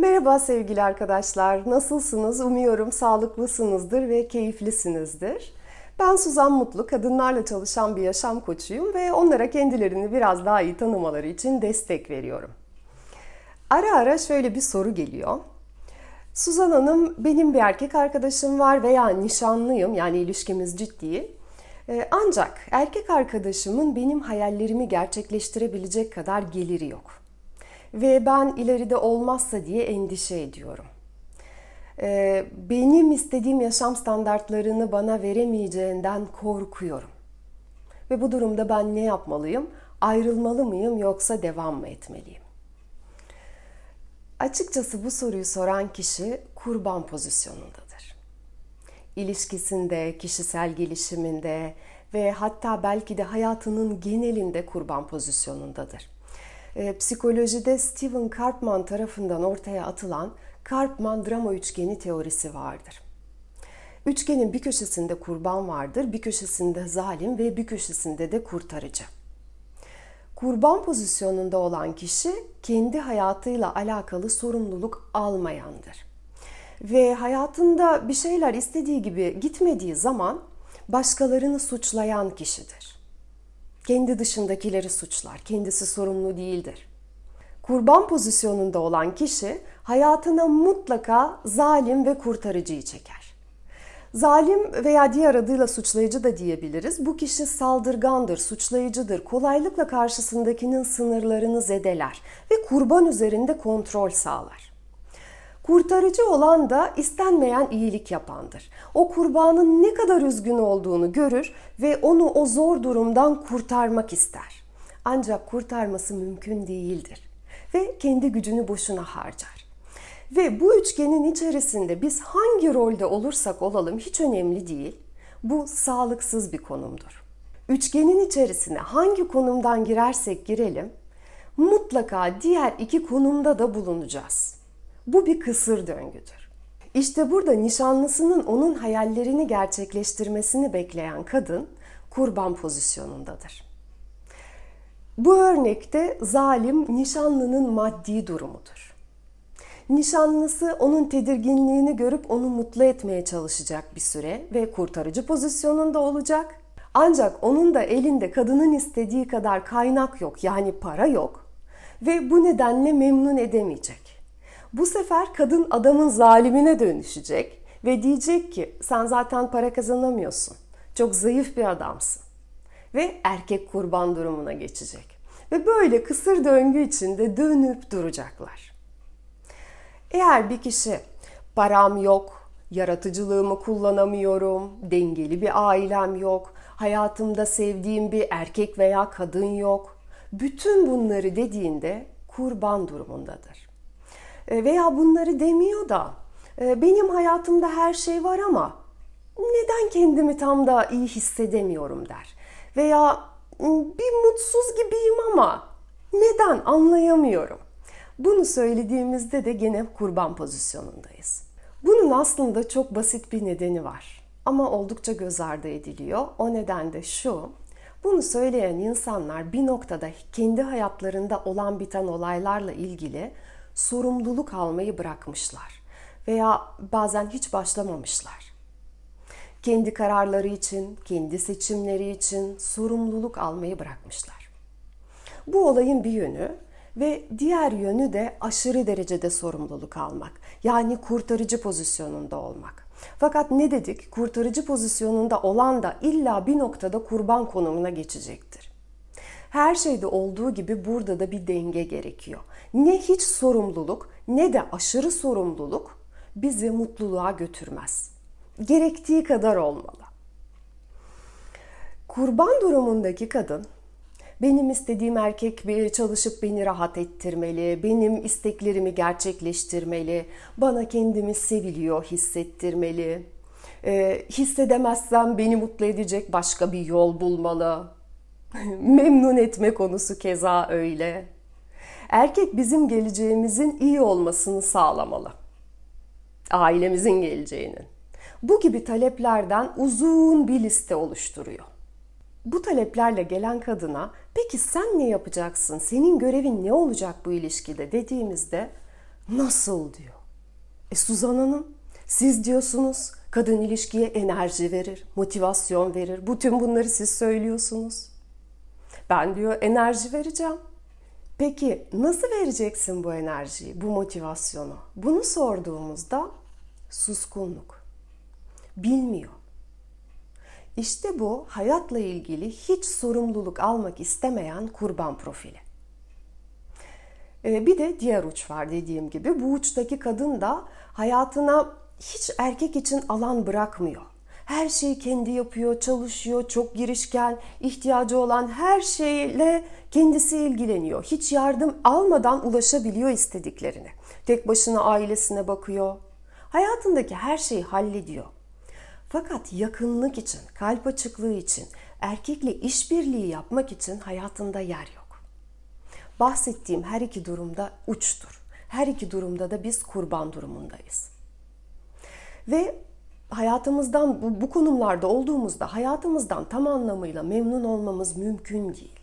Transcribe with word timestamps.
Merhaba 0.00 0.38
sevgili 0.38 0.82
arkadaşlar. 0.82 1.70
Nasılsınız? 1.70 2.40
Umuyorum 2.40 2.92
sağlıklısınızdır 2.92 4.08
ve 4.08 4.28
keyiflisinizdir. 4.28 5.52
Ben 5.98 6.16
Suzan 6.16 6.52
Mutlu, 6.52 6.86
kadınlarla 6.86 7.44
çalışan 7.44 7.96
bir 7.96 8.02
yaşam 8.02 8.40
koçuyum 8.40 8.94
ve 8.94 9.12
onlara 9.12 9.50
kendilerini 9.50 10.12
biraz 10.12 10.44
daha 10.44 10.62
iyi 10.62 10.76
tanımaları 10.76 11.26
için 11.26 11.62
destek 11.62 12.10
veriyorum. 12.10 12.50
Ara 13.70 13.96
ara 13.96 14.18
şöyle 14.18 14.54
bir 14.54 14.60
soru 14.60 14.94
geliyor. 14.94 15.38
Suzan 16.34 16.70
Hanım, 16.70 17.14
benim 17.18 17.54
bir 17.54 17.58
erkek 17.58 17.94
arkadaşım 17.94 18.58
var 18.58 18.82
veya 18.82 19.08
nişanlıyım 19.08 19.94
yani 19.94 20.18
ilişkimiz 20.18 20.78
ciddi. 20.78 21.30
Ee, 21.88 22.08
ancak 22.10 22.60
erkek 22.70 23.10
arkadaşımın 23.10 23.96
benim 23.96 24.20
hayallerimi 24.20 24.88
gerçekleştirebilecek 24.88 26.12
kadar 26.12 26.42
geliri 26.42 26.88
yok. 26.88 27.27
Ve 27.94 28.26
ben 28.26 28.56
ileride 28.56 28.96
olmazsa 28.96 29.66
diye 29.66 29.82
endişe 29.84 30.40
ediyorum. 30.40 30.84
Ee, 32.00 32.46
benim 32.70 33.12
istediğim 33.12 33.60
yaşam 33.60 33.96
standartlarını 33.96 34.92
bana 34.92 35.22
veremeyeceğinden 35.22 36.26
korkuyorum. 36.40 37.08
Ve 38.10 38.20
bu 38.20 38.32
durumda 38.32 38.68
ben 38.68 38.94
ne 38.94 39.00
yapmalıyım? 39.00 39.70
Ayrılmalı 40.00 40.64
mıyım 40.64 40.98
yoksa 40.98 41.42
devam 41.42 41.80
mı 41.80 41.88
etmeliyim? 41.88 42.42
Açıkçası 44.38 45.04
bu 45.04 45.10
soruyu 45.10 45.44
soran 45.44 45.92
kişi 45.92 46.40
kurban 46.54 47.06
pozisyonundadır. 47.06 48.16
İlişkisinde, 49.16 50.18
kişisel 50.18 50.72
gelişiminde 50.72 51.74
ve 52.14 52.30
hatta 52.30 52.82
belki 52.82 53.18
de 53.18 53.22
hayatının 53.22 54.00
genelinde 54.00 54.66
kurban 54.66 55.06
pozisyonundadır. 55.06 56.17
E, 56.76 56.98
psikolojide 56.98 57.78
Steven 57.78 58.28
Karpman 58.28 58.86
tarafından 58.86 59.44
ortaya 59.44 59.86
atılan 59.86 60.32
Karpman 60.64 61.26
drama 61.26 61.54
üçgeni 61.54 61.98
teorisi 61.98 62.54
vardır. 62.54 63.02
Üçgenin 64.06 64.52
bir 64.52 64.58
köşesinde 64.58 65.14
kurban 65.14 65.68
vardır, 65.68 66.12
bir 66.12 66.22
köşesinde 66.22 66.88
zalim 66.88 67.38
ve 67.38 67.56
bir 67.56 67.66
köşesinde 67.66 68.32
de 68.32 68.44
kurtarıcı. 68.44 69.04
Kurban 70.36 70.84
pozisyonunda 70.84 71.58
olan 71.58 71.94
kişi 71.94 72.32
kendi 72.62 72.98
hayatıyla 72.98 73.74
alakalı 73.74 74.30
sorumluluk 74.30 75.10
almayandır. 75.14 76.06
Ve 76.82 77.14
hayatında 77.14 78.08
bir 78.08 78.14
şeyler 78.14 78.54
istediği 78.54 79.02
gibi 79.02 79.40
gitmediği 79.40 79.96
zaman 79.96 80.42
başkalarını 80.88 81.58
suçlayan 81.58 82.30
kişidir. 82.30 82.97
Kendi 83.88 84.18
dışındakileri 84.18 84.90
suçlar, 84.90 85.38
kendisi 85.38 85.86
sorumlu 85.86 86.36
değildir. 86.36 86.88
Kurban 87.62 88.08
pozisyonunda 88.08 88.78
olan 88.78 89.14
kişi 89.14 89.60
hayatına 89.82 90.46
mutlaka 90.46 91.40
zalim 91.44 92.06
ve 92.06 92.18
kurtarıcıyı 92.18 92.82
çeker. 92.82 93.34
Zalim 94.14 94.84
veya 94.84 95.12
diğer 95.12 95.34
adıyla 95.34 95.66
suçlayıcı 95.66 96.24
da 96.24 96.36
diyebiliriz. 96.36 97.06
Bu 97.06 97.16
kişi 97.16 97.46
saldırgandır, 97.46 98.36
suçlayıcıdır, 98.36 99.24
kolaylıkla 99.24 99.86
karşısındakinin 99.86 100.82
sınırlarını 100.82 101.62
zedeler 101.62 102.22
ve 102.50 102.54
kurban 102.68 103.06
üzerinde 103.06 103.58
kontrol 103.58 104.10
sağlar. 104.10 104.67
Kurtarıcı 105.68 106.30
olan 106.30 106.70
da 106.70 106.94
istenmeyen 106.96 107.68
iyilik 107.70 108.10
yapandır. 108.10 108.70
O 108.94 109.08
kurbanın 109.08 109.82
ne 109.82 109.94
kadar 109.94 110.22
üzgün 110.22 110.58
olduğunu 110.58 111.12
görür 111.12 111.52
ve 111.80 111.96
onu 111.96 112.30
o 112.30 112.46
zor 112.46 112.82
durumdan 112.82 113.42
kurtarmak 113.42 114.12
ister. 114.12 114.62
Ancak 115.04 115.46
kurtarması 115.46 116.14
mümkün 116.14 116.66
değildir 116.66 117.28
ve 117.74 117.98
kendi 117.98 118.32
gücünü 118.32 118.68
boşuna 118.68 119.02
harcar. 119.02 119.68
Ve 120.36 120.60
bu 120.60 120.78
üçgenin 120.78 121.32
içerisinde 121.32 122.02
biz 122.02 122.20
hangi 122.20 122.74
rolde 122.74 123.06
olursak 123.06 123.62
olalım 123.62 123.98
hiç 123.98 124.20
önemli 124.20 124.66
değil. 124.66 124.96
Bu 125.42 125.66
sağlıksız 125.66 126.52
bir 126.52 126.58
konumdur. 126.58 127.24
Üçgenin 127.68 128.26
içerisine 128.26 128.78
hangi 128.78 129.28
konumdan 129.28 129.84
girersek 129.84 130.46
girelim 130.46 130.92
mutlaka 131.56 132.34
diğer 132.42 132.72
iki 132.78 133.06
konumda 133.06 133.58
da 133.58 133.74
bulunacağız. 133.74 134.57
Bu 135.08 135.26
bir 135.26 135.40
kısır 135.40 135.86
döngüdür. 135.86 136.50
İşte 136.94 137.30
burada 137.30 137.52
nişanlısının 137.52 138.44
onun 138.44 138.74
hayallerini 138.74 139.46
gerçekleştirmesini 139.46 140.72
bekleyen 140.72 141.22
kadın 141.22 141.66
kurban 142.10 142.54
pozisyonundadır. 142.54 143.64
Bu 145.18 145.36
örnekte 145.36 146.18
zalim 146.22 146.96
nişanlının 146.96 147.70
maddi 147.70 148.26
durumudur. 148.26 148.94
Nişanlısı 149.90 150.76
onun 150.78 151.04
tedirginliğini 151.04 151.96
görüp 151.96 152.30
onu 152.30 152.48
mutlu 152.48 152.84
etmeye 152.84 153.24
çalışacak 153.24 153.94
bir 153.94 154.00
süre 154.00 154.46
ve 154.54 154.70
kurtarıcı 154.70 155.26
pozisyonunda 155.26 155.98
olacak. 155.98 156.60
Ancak 156.94 157.44
onun 157.44 157.74
da 157.74 157.82
elinde 157.82 158.30
kadının 158.30 158.72
istediği 158.72 159.28
kadar 159.28 159.64
kaynak 159.64 160.20
yok 160.20 160.44
yani 160.44 160.72
para 160.72 161.06
yok 161.06 161.46
ve 162.02 162.30
bu 162.30 162.44
nedenle 162.44 162.92
memnun 162.92 163.36
edemeyecek. 163.36 164.07
Bu 164.72 164.86
sefer 164.86 165.34
kadın 165.34 165.66
adamın 165.70 166.08
zalimine 166.08 166.78
dönüşecek 166.78 167.62
ve 167.84 168.02
diyecek 168.02 168.52
ki 168.52 168.74
sen 168.82 169.06
zaten 169.06 169.50
para 169.50 169.72
kazanamıyorsun. 169.72 170.56
Çok 170.94 171.14
zayıf 171.14 171.56
bir 171.56 171.70
adamsın. 171.70 172.22
Ve 172.94 173.20
erkek 173.24 173.72
kurban 173.72 174.16
durumuna 174.16 174.52
geçecek. 174.52 175.18
Ve 175.52 175.66
böyle 175.66 176.02
kısır 176.02 176.44
döngü 176.44 176.82
içinde 176.82 177.36
dönüp 177.36 177.90
duracaklar. 177.90 178.72
Eğer 180.10 180.50
bir 180.50 180.62
kişi 180.62 181.00
param 181.54 182.02
yok, 182.02 182.50
yaratıcılığımı 182.70 183.58
kullanamıyorum, 183.58 184.70
dengeli 184.82 185.42
bir 185.42 185.68
ailem 185.68 186.16
yok, 186.16 186.52
hayatımda 186.76 187.46
sevdiğim 187.46 188.12
bir 188.12 188.26
erkek 188.30 188.78
veya 188.78 189.10
kadın 189.10 189.54
yok. 189.54 189.96
Bütün 190.32 190.90
bunları 190.90 191.36
dediğinde 191.36 192.06
kurban 192.28 192.88
durumundadır. 192.88 193.67
E, 194.48 194.64
veya 194.64 194.96
bunları 194.96 195.40
demiyor 195.40 195.88
da 195.88 196.14
e, 196.60 196.82
benim 196.82 197.08
hayatımda 197.08 197.68
her 197.68 197.94
şey 197.94 198.24
var 198.24 198.38
ama 198.38 198.76
neden 199.38 199.90
kendimi 199.90 200.36
tam 200.36 200.66
da 200.66 200.84
iyi 200.84 201.06
hissedemiyorum 201.06 202.08
der. 202.08 202.34
Veya 202.76 203.20
bir 203.60 204.24
mutsuz 204.24 204.76
gibiyim 204.76 205.14
ama 205.32 205.68
neden 206.12 206.62
anlayamıyorum. 206.64 207.58
Bunu 208.18 208.44
söylediğimizde 208.44 209.44
de 209.44 209.52
gene 209.52 209.84
kurban 209.98 210.36
pozisyonundayız. 210.36 211.42
Bunun 211.82 212.10
aslında 212.10 212.68
çok 212.68 212.94
basit 212.94 213.32
bir 213.32 213.44
nedeni 213.44 213.84
var 213.84 214.24
ama 214.44 214.70
oldukça 214.70 215.12
göz 215.12 215.40
ardı 215.40 215.68
ediliyor. 215.68 216.26
O 216.38 216.54
neden 216.54 216.92
de 216.92 217.02
şu, 217.02 217.50
bunu 218.04 218.22
söyleyen 218.22 218.74
insanlar 218.74 219.52
bir 219.52 219.66
noktada 219.66 220.10
kendi 220.32 220.62
hayatlarında 220.62 221.42
olan 221.44 221.80
biten 221.80 222.06
olaylarla 222.06 222.72
ilgili 222.72 223.30
sorumluluk 223.78 224.54
almayı 224.54 224.98
bırakmışlar 224.98 225.82
veya 226.28 226.62
bazen 226.92 227.26
hiç 227.26 227.52
başlamamışlar. 227.52 228.52
Kendi 229.62 229.94
kararları 229.94 230.48
için, 230.48 230.98
kendi 231.04 231.38
seçimleri 231.38 232.10
için 232.10 232.58
sorumluluk 232.58 233.38
almayı 233.38 233.78
bırakmışlar. 233.78 234.50
Bu 235.46 235.68
olayın 235.68 236.04
bir 236.04 236.10
yönü 236.10 236.56
ve 236.96 237.24
diğer 237.38 237.72
yönü 237.72 238.12
de 238.12 238.36
aşırı 238.40 238.86
derecede 238.86 239.30
sorumluluk 239.30 239.96
almak. 239.96 240.32
Yani 240.64 241.00
kurtarıcı 241.00 241.62
pozisyonunda 241.62 242.36
olmak. 242.36 242.86
Fakat 243.18 243.50
ne 243.50 243.70
dedik? 243.70 244.10
Kurtarıcı 244.10 244.64
pozisyonunda 244.64 245.42
olan 245.42 245.82
da 245.82 245.96
illa 246.02 246.46
bir 246.46 246.58
noktada 246.58 247.04
kurban 247.04 247.46
konumuna 247.46 247.90
geçecektir. 247.90 248.67
Her 249.50 249.74
şeyde 249.74 250.06
olduğu 250.06 250.54
gibi 250.54 250.84
burada 250.84 251.20
da 251.20 251.30
bir 251.30 251.46
denge 251.46 251.82
gerekiyor. 251.82 252.40
Ne 252.74 252.98
hiç 252.98 253.22
sorumluluk 253.22 254.10
ne 254.28 254.52
de 254.52 254.62
aşırı 254.72 255.10
sorumluluk 255.10 255.98
bizi 256.36 256.70
mutluluğa 256.70 257.30
götürmez. 257.30 258.10
Gerektiği 258.64 259.24
kadar 259.24 259.56
olmalı. 259.56 260.08
Kurban 262.08 262.60
durumundaki 262.60 263.28
kadın 263.28 263.66
benim 264.42 264.70
istediğim 264.70 265.16
erkek 265.16 265.62
çalışıp 265.92 266.42
beni 266.42 266.66
rahat 266.66 266.98
ettirmeli, 266.98 267.82
benim 267.82 268.24
isteklerimi 268.24 268.94
gerçekleştirmeli, 268.94 270.26
bana 270.56 270.88
kendimi 270.88 271.34
seviliyor 271.34 272.04
hissettirmeli. 272.04 273.26
E, 273.84 274.22
hissedemezsem 274.30 275.38
beni 275.38 275.56
mutlu 275.56 275.84
edecek 275.84 276.32
başka 276.32 276.72
bir 276.72 276.86
yol 276.86 277.20
bulmalı. 277.20 277.97
Memnun 278.80 279.36
etme 279.36 279.74
konusu 279.74 280.18
keza 280.18 280.68
öyle. 280.70 281.26
Erkek 282.08 282.56
bizim 282.56 282.88
geleceğimizin 282.88 283.78
iyi 283.80 284.00
olmasını 284.00 284.62
sağlamalı. 284.62 285.32
Ailemizin 286.50 287.22
geleceğinin. 287.22 287.86
Bu 288.42 288.60
gibi 288.60 288.84
taleplerden 288.84 289.72
uzun 289.76 290.48
bir 290.48 290.60
liste 290.60 290.96
oluşturuyor. 290.96 291.64
Bu 292.44 292.62
taleplerle 292.62 293.22
gelen 293.22 293.60
kadına 293.60 294.12
peki 294.34 294.58
sen 294.58 294.98
ne 294.98 295.08
yapacaksın? 295.08 295.78
Senin 295.78 296.18
görevin 296.18 296.64
ne 296.64 296.72
olacak 296.72 297.14
bu 297.24 297.32
ilişkide 297.32 297.92
dediğimizde 297.92 298.70
Nasıl 299.28 299.94
diyor. 299.94 300.14
E 300.90 300.94
Suzan 300.94 301.34
Hanım 301.34 301.66
siz 302.06 302.44
diyorsunuz 302.44 303.12
kadın 303.30 303.60
ilişkiye 303.60 304.06
enerji 304.06 304.72
verir, 304.72 305.04
motivasyon 305.16 305.94
verir. 305.94 306.26
Bütün 306.26 306.60
bunları 306.60 306.88
siz 306.88 307.10
söylüyorsunuz. 307.10 308.08
Ben 309.10 309.34
diyor 309.34 309.58
enerji 309.60 310.12
vereceğim. 310.12 310.56
Peki 311.38 311.86
nasıl 311.92 312.28
vereceksin 312.30 313.04
bu 313.04 313.14
enerjiyi, 313.14 313.80
bu 313.80 313.86
motivasyonu? 313.86 314.76
Bunu 314.96 315.24
sorduğumuzda 315.24 316.30
suskunluk. 316.90 317.82
Bilmiyor. 318.76 319.32
İşte 320.76 321.18
bu 321.18 321.46
hayatla 321.48 321.98
ilgili 321.98 322.50
hiç 322.50 322.84
sorumluluk 322.84 323.60
almak 323.60 324.00
istemeyen 324.00 324.66
kurban 324.66 325.18
profili. 325.18 325.58
Ee, 327.44 327.66
bir 327.66 327.78
de 327.78 328.00
diğer 328.00 328.24
uç 328.24 328.50
var 328.50 328.70
dediğim 328.70 329.10
gibi. 329.10 329.40
Bu 329.40 329.52
uçtaki 329.52 329.98
kadın 329.98 330.40
da 330.40 330.64
hayatına 330.92 331.72
hiç 332.00 332.30
erkek 332.38 332.76
için 332.76 333.04
alan 333.08 333.46
bırakmıyor. 333.46 334.02
Her 334.48 334.68
şeyi 334.68 334.98
kendi 334.98 335.30
yapıyor, 335.30 335.80
çalışıyor, 335.80 336.48
çok 336.48 336.74
girişken, 336.74 337.38
ihtiyacı 337.60 338.18
olan 338.18 338.48
her 338.48 338.80
şeyle 338.80 339.64
kendisi 339.90 340.38
ilgileniyor. 340.38 341.04
Hiç 341.04 341.32
yardım 341.32 341.76
almadan 341.84 342.46
ulaşabiliyor 342.46 343.10
istediklerine. 343.10 343.88
Tek 344.26 344.48
başına 344.48 344.80
ailesine 344.80 345.48
bakıyor. 345.48 345.96
Hayatındaki 346.50 347.14
her 347.14 347.38
şeyi 347.38 347.62
hallediyor. 347.62 348.24
Fakat 349.08 349.52
yakınlık 349.52 350.18
için, 350.18 350.40
kalp 350.54 350.86
açıklığı 350.86 351.32
için, 351.32 351.66
erkekle 352.00 352.54
işbirliği 352.54 353.26
yapmak 353.26 353.72
için 353.72 353.98
hayatında 353.98 354.60
yer 354.60 354.88
yok. 354.96 355.22
Bahsettiğim 356.20 356.82
her 356.82 357.00
iki 357.00 357.24
durumda 357.24 357.70
uçtur. 357.86 358.42
Her 358.68 358.86
iki 358.86 359.10
durumda 359.10 359.50
da 359.50 359.62
biz 359.64 359.82
kurban 359.82 360.32
durumundayız. 360.32 361.10
Ve 362.48 362.87
hayatımızdan 363.30 364.22
bu, 364.22 364.40
bu 364.40 364.50
konumlarda 364.50 365.06
olduğumuzda 365.06 365.74
hayatımızdan 365.74 366.44
tam 366.44 366.66
anlamıyla 366.66 367.22
memnun 367.22 367.64
olmamız 367.64 368.16
mümkün 368.16 368.74
değil. 368.74 369.00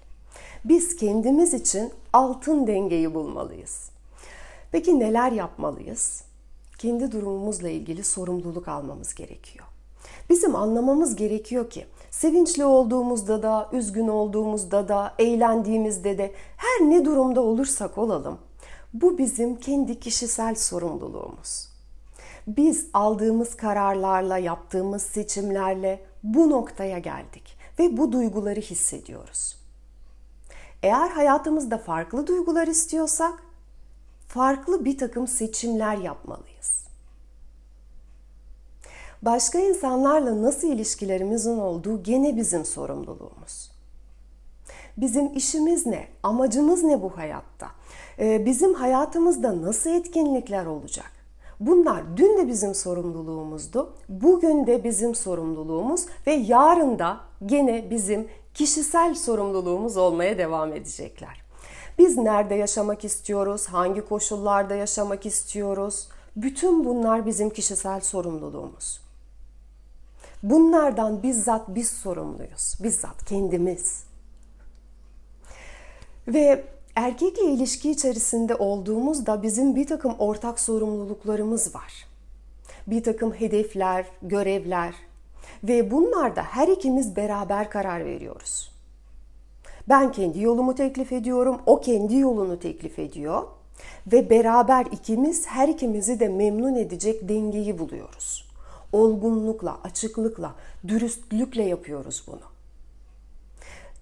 Biz 0.65 0.95
kendimiz 0.95 1.53
için 1.53 1.91
altın 2.13 2.67
dengeyi 2.67 3.13
bulmalıyız. 3.13 3.89
Peki 4.71 4.99
neler 4.99 5.31
yapmalıyız? 5.31 6.23
Kendi 6.77 7.11
durumumuzla 7.11 7.69
ilgili 7.69 8.03
sorumluluk 8.03 8.67
almamız 8.67 9.15
gerekiyor. 9.15 9.65
Bizim 10.29 10.55
anlamamız 10.55 11.15
gerekiyor 11.15 11.69
ki 11.69 11.85
sevinçli 12.11 12.65
olduğumuzda 12.65 13.43
da, 13.43 13.69
üzgün 13.71 14.07
olduğumuzda 14.07 14.87
da, 14.87 15.13
eğlendiğimizde 15.19 16.17
de 16.17 16.31
her 16.57 16.89
ne 16.89 17.05
durumda 17.05 17.41
olursak 17.41 17.97
olalım 17.97 18.37
bu 19.01 19.17
bizim 19.17 19.55
kendi 19.55 19.99
kişisel 19.99 20.55
sorumluluğumuz. 20.55 21.74
Biz 22.47 22.87
aldığımız 22.93 23.57
kararlarla, 23.57 24.37
yaptığımız 24.37 25.01
seçimlerle 25.01 26.05
bu 26.23 26.49
noktaya 26.49 26.99
geldik 26.99 27.57
ve 27.79 27.97
bu 27.97 28.11
duyguları 28.11 28.59
hissediyoruz. 28.59 29.57
Eğer 30.83 31.09
hayatımızda 31.09 31.77
farklı 31.77 32.27
duygular 32.27 32.67
istiyorsak 32.67 33.33
farklı 34.27 34.85
bir 34.85 34.97
takım 34.97 35.27
seçimler 35.27 35.97
yapmalıyız. 35.97 36.85
Başka 39.21 39.59
insanlarla 39.59 40.41
nasıl 40.41 40.67
ilişkilerimizin 40.67 41.57
olduğu 41.57 42.03
gene 42.03 42.35
bizim 42.35 42.65
sorumluluğumuz. 42.65 43.71
Bizim 44.97 45.35
işimiz 45.35 45.85
ne? 45.85 46.07
Amacımız 46.23 46.83
ne 46.83 47.01
bu 47.01 47.17
hayatta? 47.17 47.67
Ee, 48.19 48.45
bizim 48.45 48.73
hayatımızda 48.73 49.61
nasıl 49.61 49.89
etkinlikler 49.89 50.65
olacak? 50.65 51.11
Bunlar 51.59 52.17
dün 52.17 52.37
de 52.37 52.47
bizim 52.47 52.75
sorumluluğumuzdu, 52.75 53.93
bugün 54.09 54.67
de 54.67 54.83
bizim 54.83 55.15
sorumluluğumuz 55.15 56.05
ve 56.27 56.33
yarın 56.33 56.99
da 56.99 57.17
gene 57.45 57.89
bizim 57.89 58.27
kişisel 58.53 59.15
sorumluluğumuz 59.15 59.97
olmaya 59.97 60.37
devam 60.37 60.73
edecekler. 60.73 61.41
Biz 61.97 62.17
nerede 62.17 62.55
yaşamak 62.55 63.05
istiyoruz, 63.05 63.67
hangi 63.67 64.01
koşullarda 64.01 64.75
yaşamak 64.75 65.25
istiyoruz? 65.25 66.07
Bütün 66.35 66.85
bunlar 66.85 67.25
bizim 67.25 67.49
kişisel 67.49 68.01
sorumluluğumuz. 68.01 69.01
Bunlardan 70.43 71.23
bizzat 71.23 71.61
biz 71.67 71.89
sorumluyuz. 71.89 72.73
Bizzat 72.83 73.25
kendimiz. 73.25 74.03
Ve 76.27 76.63
erkekle 76.95 77.43
ilişki 77.43 77.91
içerisinde 77.91 78.55
olduğumuzda 78.55 79.43
bizim 79.43 79.75
bir 79.75 79.87
takım 79.87 80.15
ortak 80.19 80.59
sorumluluklarımız 80.59 81.75
var. 81.75 82.07
Bir 82.87 83.03
takım 83.03 83.33
hedefler, 83.33 84.05
görevler 84.21 84.93
ve 85.63 85.91
bunlarda 85.91 86.41
her 86.41 86.67
ikimiz 86.67 87.15
beraber 87.15 87.69
karar 87.69 88.05
veriyoruz. 88.05 88.71
Ben 89.89 90.11
kendi 90.11 90.41
yolumu 90.41 90.75
teklif 90.75 91.11
ediyorum, 91.11 91.61
o 91.65 91.81
kendi 91.81 92.15
yolunu 92.15 92.59
teklif 92.59 92.99
ediyor 92.99 93.43
ve 94.11 94.29
beraber 94.29 94.85
ikimiz 94.85 95.47
her 95.47 95.67
ikimizi 95.67 96.19
de 96.19 96.27
memnun 96.27 96.75
edecek 96.75 97.29
dengeyi 97.29 97.79
buluyoruz. 97.79 98.45
Olgunlukla, 98.91 99.79
açıklıkla, 99.83 100.55
dürüstlükle 100.87 101.63
yapıyoruz 101.63 102.23
bunu. 102.27 102.41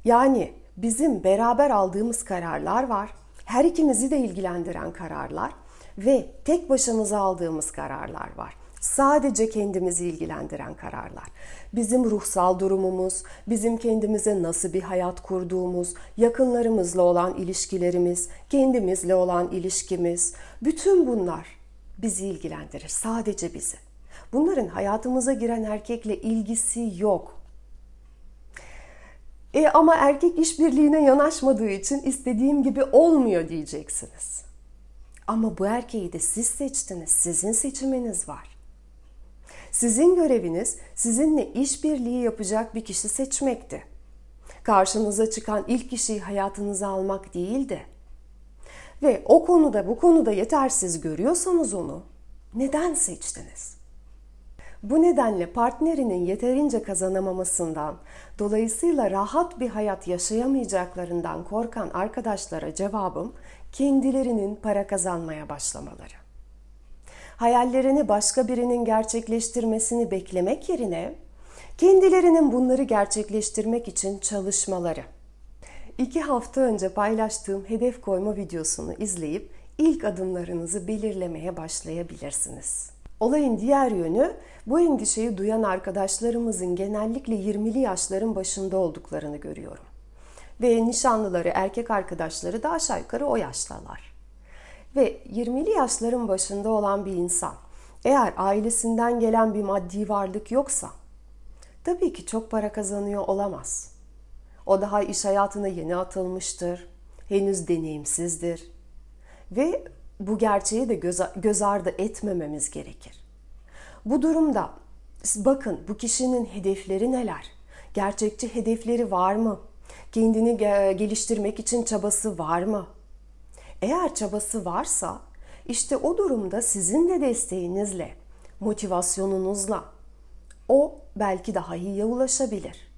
Yani 0.06 0.54
bizim 0.78 1.24
beraber 1.24 1.70
aldığımız 1.70 2.24
kararlar 2.24 2.88
var. 2.88 3.10
Her 3.46 3.66
ikimizi 3.66 4.12
de 4.12 4.18
ilgilendiren 4.18 4.92
kararlar 4.92 5.52
ve 5.98 6.26
tek 6.46 6.70
başımıza 6.70 7.20
aldığımız 7.20 7.72
kararlar 7.72 8.30
var. 8.38 8.54
Sadece 8.82 9.50
kendimizi 9.50 10.08
ilgilendiren 10.08 10.74
kararlar. 10.74 11.28
Bizim 11.74 12.06
ruhsal 12.06 12.60
durumumuz, 12.60 13.24
bizim 13.48 13.78
kendimize 13.78 14.44
nasıl 14.44 14.74
bir 14.74 14.82
hayat 14.82 15.22
kurduğumuz, 15.22 15.94
yakınlarımızla 16.18 17.02
olan 17.02 17.34
ilişkilerimiz, 17.36 18.30
kendimizle 18.50 19.16
olan 19.16 19.52
ilişkimiz, 19.52 20.34
bütün 20.62 21.08
bunlar 21.08 21.48
bizi 21.98 22.28
ilgilendirir. 22.28 22.88
Sadece 22.88 23.54
bizi. 23.54 23.78
Bunların 24.34 24.68
hayatımıza 24.68 25.34
giren 25.34 25.64
erkekle 25.64 26.22
ilgisi 26.22 26.94
yok. 26.98 27.43
E 29.54 29.68
ama 29.68 29.96
erkek 29.96 30.40
işbirliğine 30.40 31.04
yanaşmadığı 31.04 31.70
için 31.70 32.02
istediğim 32.02 32.64
gibi 32.64 32.84
olmuyor 32.84 33.50
diyeceksiniz. 33.50 34.44
Ama 35.28 35.58
bu 35.58 35.66
erkeği 35.66 36.14
de 36.14 36.20
siz 36.20 36.48
seçtiniz. 36.48 37.10
Sizin 37.10 37.52
seçiminiz 37.52 38.30
var. 38.30 38.58
Sizin 39.72 40.16
göreviniz 40.16 40.78
sizinle 40.96 41.54
işbirliği 41.54 42.24
yapacak 42.24 42.76
bir 42.76 42.86
kişi 42.86 43.10
seçmekti. 43.10 43.84
Karşınıza 44.64 45.30
çıkan 45.30 45.66
ilk 45.68 45.90
kişiyi 45.90 46.20
hayatınıza 46.20 46.88
almak 46.88 47.34
değildi. 47.34 47.86
Ve 49.04 49.22
o 49.26 49.46
konuda 49.46 49.88
bu 49.88 50.00
konuda 50.00 50.32
yetersiz 50.32 51.02
görüyorsanız 51.02 51.74
onu 51.74 52.04
neden 52.56 52.94
seçtiniz? 52.94 53.73
Bu 54.84 55.02
nedenle 55.02 55.46
partnerinin 55.46 56.26
yeterince 56.26 56.84
kazanamamasından, 56.84 57.96
dolayısıyla 58.40 59.12
rahat 59.12 59.60
bir 59.60 59.70
hayat 59.70 60.08
yaşayamayacaklarından 60.08 61.44
korkan 61.44 61.90
arkadaşlara 61.90 62.76
cevabım 62.76 63.34
kendilerinin 63.72 64.56
para 64.56 64.88
kazanmaya 64.88 65.50
başlamaları. 65.50 66.14
Hayallerini 67.38 68.08
başka 68.08 68.48
birinin 68.48 68.86
gerçekleştirmesini 68.86 70.12
beklemek 70.12 70.70
yerine 70.70 71.16
kendilerinin 71.78 72.52
bunları 72.52 72.84
gerçekleştirmek 72.84 73.88
için 73.88 74.20
çalışmaları. 74.20 75.04
İki 75.98 76.22
hafta 76.22 76.62
önce 76.62 76.90
paylaştığım 76.90 77.66
hedef 77.68 78.02
koyma 78.02 78.36
videosunu 78.36 78.94
izleyip 78.94 79.50
ilk 79.78 80.04
adımlarınızı 80.04 80.88
belirlemeye 80.88 81.58
başlayabilirsiniz. 81.58 82.93
Olayın 83.24 83.58
diğer 83.58 83.92
yönü 83.92 84.34
bu 84.68 84.80
endişeyi 84.80 85.38
duyan 85.38 85.64
arkadaşlarımızın 85.64 86.76
genellikle 86.76 87.36
20'li 87.36 87.80
yaşların 87.80 88.36
başında 88.36 88.78
olduklarını 88.78 89.38
görüyorum. 89.38 89.84
Ve 90.62 90.86
nişanlıları, 90.86 91.52
erkek 91.56 91.92
arkadaşları 91.92 92.64
da 92.64 92.72
aşağı 92.72 93.00
yukarı 93.00 93.26
o 93.26 93.36
yaştalar. 93.36 94.14
Ve 94.96 95.18
20'li 95.18 95.70
yaşların 95.70 96.28
başında 96.28 96.70
olan 96.70 97.06
bir 97.06 97.12
insan 97.12 97.54
eğer 98.06 98.34
ailesinden 98.38 99.20
gelen 99.20 99.54
bir 99.54 99.64
maddi 99.64 100.10
varlık 100.10 100.52
yoksa 100.52 100.90
tabii 101.84 102.14
ki 102.14 102.26
çok 102.26 102.52
para 102.52 102.72
kazanıyor 102.72 103.28
olamaz. 103.28 103.92
O 104.66 104.82
daha 104.82 105.04
iş 105.04 105.26
hayatına 105.26 105.68
yeni 105.68 105.96
atılmıştır, 105.96 106.88
henüz 107.30 107.68
deneyimsizdir 107.68 108.72
ve 109.52 109.84
bu 110.20 110.38
gerçeği 110.38 110.90
de 110.90 110.96
göz, 110.96 111.20
göz 111.36 111.62
ardı 111.62 111.96
etmememiz 111.98 112.70
gerekir. 112.70 113.24
Bu 114.06 114.22
durumda 114.22 114.70
bakın 115.36 115.80
bu 115.88 115.98
kişinin 115.98 116.46
hedefleri 116.46 117.12
neler? 117.12 117.52
Gerçekçi 117.94 118.56
hedefleri 118.56 119.12
var 119.12 119.36
mı? 119.36 119.60
Kendini 120.12 120.58
geliştirmek 120.98 121.60
için 121.60 121.84
çabası 121.84 122.38
var 122.38 122.64
mı? 122.64 122.88
Eğer 123.82 124.16
çabası 124.16 124.66
varsa 124.66 125.22
İşte 125.66 125.98
o 125.98 126.18
durumda 126.18 126.62
sizin 126.62 127.10
de 127.10 127.22
desteğinizle, 127.22 128.16
motivasyonunuzla 128.60 129.84
o 130.70 130.96
belki 131.16 131.56
daha 131.56 131.76
iyiye 131.76 132.06
ulaşabilir. 132.06 132.94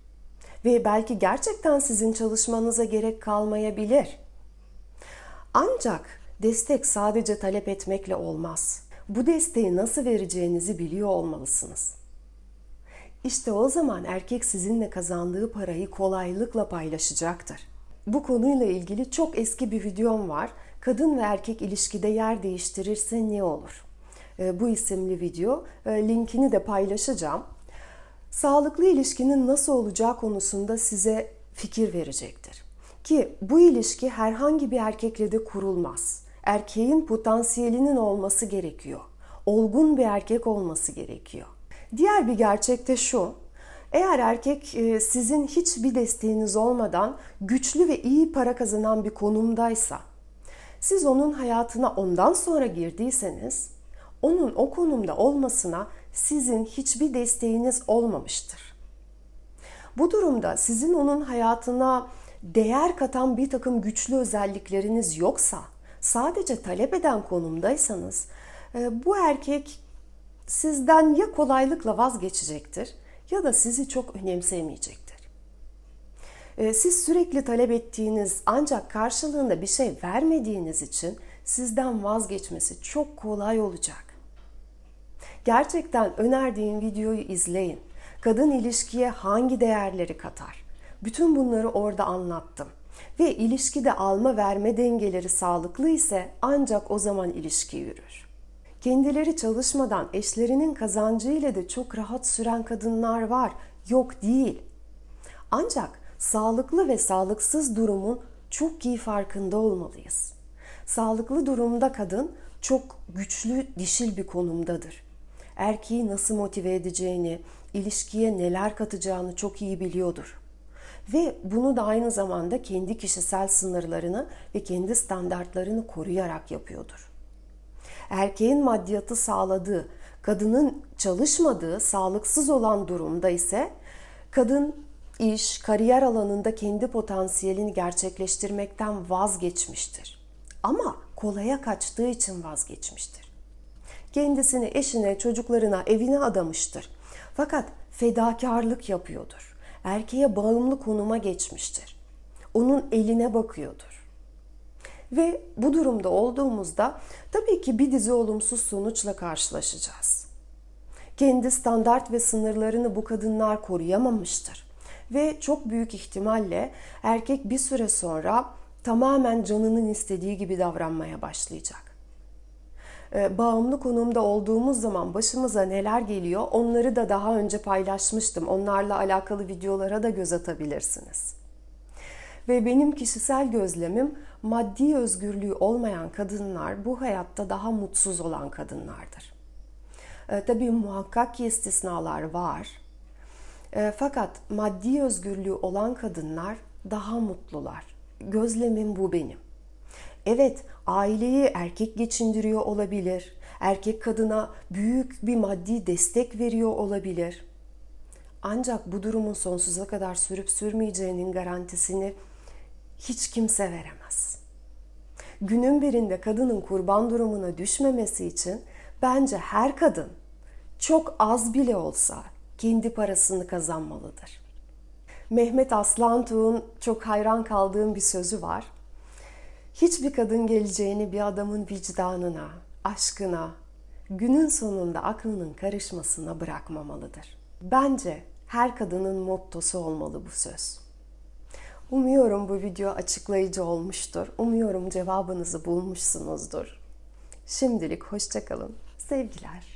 Ve 0.66 0.86
belki 0.86 1.20
gerçekten 1.20 1.80
sizin 1.80 2.14
çalışmanıza 2.14 2.84
gerek 2.84 3.22
kalmayabilir. 3.22 4.20
Ancak 5.54 6.25
destek 6.42 6.86
sadece 6.86 7.40
talep 7.40 7.68
etmekle 7.68 8.16
olmaz. 8.16 8.84
Bu 9.10 9.26
desteği 9.26 9.76
nasıl 9.76 10.06
vereceğinizi 10.06 10.80
biliyor 10.80 11.08
olmalısınız. 11.08 11.96
İşte 13.24 13.52
o 13.52 13.70
zaman 13.70 14.04
erkek 14.04 14.46
sizinle 14.46 14.90
kazandığı 14.90 15.52
parayı 15.52 15.90
kolaylıkla 15.90 16.70
paylaşacaktır. 16.70 17.58
Bu 18.08 18.24
konuyla 18.24 18.66
ilgili 18.66 19.12
çok 19.12 19.38
eski 19.38 19.72
bir 19.72 19.84
videom 19.84 20.30
var. 20.30 20.50
Kadın 20.82 21.18
ve 21.18 21.22
erkek 21.22 21.62
ilişkide 21.62 22.08
yer 22.08 22.44
değiştirirse 22.44 23.30
ne 23.30 23.44
olur? 23.44 23.86
Ee, 24.40 24.60
bu 24.60 24.70
isimli 24.70 25.20
video. 25.20 25.64
Ee, 25.86 26.08
linkini 26.08 26.52
de 26.52 26.64
paylaşacağım. 26.64 27.44
Sağlıklı 28.32 28.86
ilişkinin 28.86 29.48
nasıl 29.48 29.74
olacağı 29.74 30.18
konusunda 30.18 30.78
size 30.78 31.32
fikir 31.54 31.94
verecektir. 31.94 32.64
Ki 33.04 33.36
bu 33.42 33.60
ilişki 33.60 34.10
herhangi 34.10 34.72
bir 34.72 34.78
erkekle 34.78 35.32
de 35.32 35.44
kurulmaz. 35.44 36.25
Erkeğin 36.46 37.06
potansiyelinin 37.06 37.96
olması 37.96 38.46
gerekiyor. 38.46 39.00
Olgun 39.46 39.98
bir 39.98 40.06
erkek 40.06 40.48
olması 40.48 40.92
gerekiyor. 40.92 41.48
Diğer 41.98 42.28
bir 42.28 42.34
gerçek 42.34 42.88
de 42.88 42.98
şu. 42.98 43.34
Eğer 43.92 44.20
erkek 44.20 44.76
e, 44.76 45.00
sizin 45.00 45.48
hiçbir 45.48 45.96
desteğiniz 45.96 46.56
olmadan 46.56 47.18
güçlü 47.42 47.88
ve 47.88 48.02
iyi 48.02 48.32
para 48.32 48.56
kazanan 48.56 49.04
bir 49.04 49.10
konumdaysa, 49.10 50.00
siz 50.80 51.06
onun 51.06 51.32
hayatına 51.32 51.90
ondan 51.90 52.34
sonra 52.34 52.66
girdiyseniz, 52.66 53.70
onun 54.22 54.54
o 54.56 54.70
konumda 54.70 55.18
olmasına 55.18 55.88
sizin 56.14 56.66
hiçbir 56.66 57.14
desteğiniz 57.14 57.82
olmamıştır. 57.88 58.76
Bu 59.98 60.12
durumda 60.12 60.58
sizin 60.58 60.94
onun 60.94 61.22
hayatına 61.22 62.08
değer 62.44 62.96
katan 62.96 63.38
bir 63.38 63.50
takım 63.50 63.82
güçlü 63.82 64.16
özellikleriniz 64.16 65.18
yoksa, 65.18 65.60
sadece 66.06 66.62
talep 66.62 66.94
eden 66.94 67.24
konumdaysanız, 67.24 68.28
e, 68.76 69.06
bu 69.06 69.18
erkek 69.18 69.80
sizden 70.48 71.16
ya 71.16 71.32
kolaylıkla 71.32 71.98
vazgeçecektir 71.98 72.96
ya 73.32 73.44
da 73.44 73.54
sizi 73.54 73.90
çok 73.90 74.16
önemsemeyecektir. 74.16 75.18
E, 76.58 76.74
siz 76.74 77.06
sürekli 77.06 77.46
talep 77.46 77.72
ettiğiniz 77.72 78.42
ancak 78.46 78.92
karşılığında 78.92 79.62
bir 79.62 79.68
şey 79.68 79.96
vermediğiniz 80.04 80.82
için 80.82 81.18
sizden 81.44 82.04
vazgeçmesi 82.04 82.82
çok 82.82 83.18
kolay 83.18 83.62
olacak. 83.62 84.06
Gerçekten 85.46 86.20
önerdiğim 86.20 86.82
videoyu 86.82 87.22
izleyin. 87.22 87.80
Kadın 88.22 88.52
ilişkiye 88.52 89.10
hangi 89.10 89.60
değerleri 89.60 90.18
katar? 90.18 90.66
Bütün 91.04 91.36
bunları 91.36 91.70
orada 91.70 92.04
anlattım. 92.04 92.68
Ve 93.20 93.36
ilişkide 93.36 93.94
alma 93.94 94.38
verme 94.38 94.78
dengeleri 94.78 95.30
sağlıklı 95.30 95.90
ise 95.90 96.30
ancak 96.42 96.92
o 96.92 97.00
zaman 97.00 97.30
ilişki 97.30 97.78
yürür. 97.78 98.26
Kendileri 98.82 99.36
çalışmadan 99.36 100.10
eşlerinin 100.14 100.74
kazancı 100.74 101.32
ile 101.32 101.56
de 101.56 101.68
çok 101.68 101.98
rahat 101.98 102.28
süren 102.28 102.64
kadınlar 102.64 103.22
var. 103.22 103.52
Yok 103.90 104.22
değil. 104.22 104.62
Ancak 105.52 106.00
sağlıklı 106.18 106.88
ve 106.88 106.98
sağlıksız 106.98 107.76
durumun 107.76 108.20
çok 108.50 108.86
iyi 108.86 108.98
farkında 108.98 109.58
olmalıyız. 109.58 110.34
Sağlıklı 110.86 111.46
durumda 111.46 111.92
kadın 111.92 112.32
çok 112.62 113.00
güçlü 113.10 113.68
dişil 113.80 114.18
bir 114.18 114.28
konumdadır. 114.28 115.04
Erkeği 115.56 116.08
nasıl 116.08 116.36
motive 116.36 116.76
edeceğini, 116.76 117.40
ilişkiye 117.74 118.38
neler 118.38 118.76
katacağını 118.76 119.36
çok 119.36 119.62
iyi 119.62 119.80
biliyordur. 119.80 120.40
Ve 121.14 121.36
bunu 121.44 121.76
da 121.76 121.84
aynı 121.84 122.12
zamanda 122.12 122.62
kendi 122.62 122.98
kişisel 122.98 123.48
sınırlarını 123.48 124.28
ve 124.56 124.64
kendi 124.64 124.96
standartlarını 124.96 125.88
koruyarak 125.88 126.52
yapıyordur. 126.52 127.12
Erkeğin 128.10 128.64
maddiyatı 128.64 129.16
sağladığı, 129.16 129.88
kadının 130.22 130.84
çalışmadığı, 130.98 131.80
sağlıksız 131.80 132.50
olan 132.50 132.88
durumda 132.88 133.30
ise 133.30 133.72
kadın 134.32 134.76
iş, 135.20 135.58
kariyer 135.58 136.02
alanında 136.02 136.56
kendi 136.56 136.88
potansiyelini 136.88 137.74
gerçekleştirmekten 137.74 139.10
vazgeçmiştir. 139.10 140.26
Ama 140.64 140.96
kolaya 141.16 141.62
kaçtığı 141.62 142.08
için 142.08 142.44
vazgeçmiştir. 142.44 143.32
Kendisini 144.14 144.72
eşine, 144.74 145.18
çocuklarına, 145.18 145.84
evine 145.88 146.20
adamıştır. 146.20 146.90
Fakat 147.36 147.70
fedakarlık 147.92 148.90
yapıyordur. 148.90 149.55
Erkeğe 149.86 150.36
bağımlı 150.36 150.80
konuma 150.80 151.18
geçmiştir. 151.18 151.96
Onun 152.54 152.86
eline 152.92 153.34
bakıyordur. 153.34 154.06
Ve 155.12 155.42
bu 155.58 155.74
durumda 155.74 156.10
olduğumuzda 156.10 157.02
tabii 157.32 157.62
ki 157.62 157.80
bir 157.80 157.92
dizi 157.92 158.14
olumsuz 158.14 158.62
sonuçla 158.62 159.16
karşılaşacağız. 159.16 160.28
Kendi 161.18 161.52
standart 161.52 162.12
ve 162.12 162.20
sınırlarını 162.20 162.96
bu 162.96 163.04
kadınlar 163.04 163.62
koruyamamıştır. 163.62 164.66
Ve 165.12 165.40
çok 165.40 165.70
büyük 165.70 165.94
ihtimalle 165.94 166.72
erkek 167.04 167.50
bir 167.50 167.58
süre 167.58 167.90
sonra 167.90 168.46
tamamen 168.84 169.44
canının 169.44 169.88
istediği 169.88 170.38
gibi 170.38 170.60
davranmaya 170.60 171.22
başlayacak. 171.22 171.95
Ee, 173.14 173.38
bağımlı 173.38 173.80
konumda 173.80 174.22
olduğumuz 174.22 174.82
zaman 174.82 175.14
başımıza 175.14 175.62
neler 175.62 176.02
geliyor 176.02 176.48
onları 176.52 176.96
da 176.96 177.10
daha 177.10 177.36
önce 177.36 177.58
paylaşmıştım. 177.58 178.48
Onlarla 178.48 178.98
alakalı 178.98 179.48
videolara 179.48 180.04
da 180.04 180.10
göz 180.10 180.34
atabilirsiniz. 180.34 181.36
Ve 182.48 182.66
benim 182.66 182.92
kişisel 182.92 183.52
gözlemim 183.52 184.16
maddi 184.44 184.96
özgürlüğü 184.96 185.54
olmayan 185.54 186.10
kadınlar 186.10 186.86
bu 186.86 187.02
hayatta 187.02 187.50
daha 187.50 187.72
mutsuz 187.72 188.22
olan 188.22 188.50
kadınlardır. 188.50 189.34
E, 190.30 190.46
tabii 190.46 190.72
muhakkak 190.72 191.36
ki 191.36 191.46
istisnalar 191.46 192.22
var. 192.22 192.70
E, 193.74 193.94
fakat 193.98 194.30
maddi 194.50 195.04
özgürlüğü 195.04 195.54
olan 195.54 195.94
kadınlar 195.94 196.58
daha 196.92 197.20
mutlular. 197.20 197.86
Gözlemim 198.20 198.96
bu 198.96 199.12
benim. 199.12 199.45
Evet, 200.26 200.64
aileyi 200.88 201.52
erkek 201.54 201.98
geçindiriyor 201.98 202.62
olabilir. 202.62 203.36
Erkek 203.60 204.02
kadına 204.02 204.50
büyük 204.72 205.20
bir 205.24 205.36
maddi 205.36 205.88
destek 205.88 206.40
veriyor 206.40 206.72
olabilir. 206.72 207.46
Ancak 208.42 208.92
bu 208.92 209.04
durumun 209.04 209.34
sonsuza 209.34 209.88
kadar 209.88 210.16
sürüp 210.16 210.50
sürmeyeceğinin 210.50 211.32
garantisini 211.32 212.14
hiç 213.00 213.30
kimse 213.30 213.64
veremez. 213.64 214.40
Günün 215.42 215.82
birinde 215.82 216.22
kadının 216.22 216.62
kurban 216.62 217.10
durumuna 217.10 217.58
düşmemesi 217.58 218.26
için 218.26 218.62
bence 219.02 219.38
her 219.38 219.76
kadın 219.76 220.10
çok 220.80 221.16
az 221.20 221.54
bile 221.54 221.76
olsa 221.76 222.24
kendi 222.58 222.90
parasını 222.90 223.48
kazanmalıdır. 223.48 224.42
Mehmet 225.30 225.74
Aslantuğ'un 225.74 226.66
çok 226.80 227.08
hayran 227.08 227.44
kaldığım 227.44 227.96
bir 227.96 228.02
sözü 228.02 228.42
var. 228.42 228.75
Hiçbir 229.76 230.14
kadın 230.14 230.48
geleceğini 230.48 231.12
bir 231.12 231.28
adamın 231.28 231.68
vicdanına, 231.72 232.50
aşkına, 232.84 233.52
günün 234.10 234.48
sonunda 234.48 235.04
aklının 235.04 235.54
karışmasına 235.54 236.40
bırakmamalıdır. 236.40 237.38
Bence 237.62 238.24
her 238.48 238.76
kadının 238.76 239.16
mottosu 239.16 239.80
olmalı 239.80 240.26
bu 240.26 240.30
söz. 240.30 240.80
Umuyorum 241.92 242.50
bu 242.50 242.62
video 242.62 242.90
açıklayıcı 242.90 243.64
olmuştur. 243.64 244.28
Umuyorum 244.38 244.90
cevabınızı 244.90 245.66
bulmuşsunuzdur. 245.66 246.80
Şimdilik 247.46 248.04
hoşçakalın. 248.04 248.76
Sevgiler. 248.98 249.75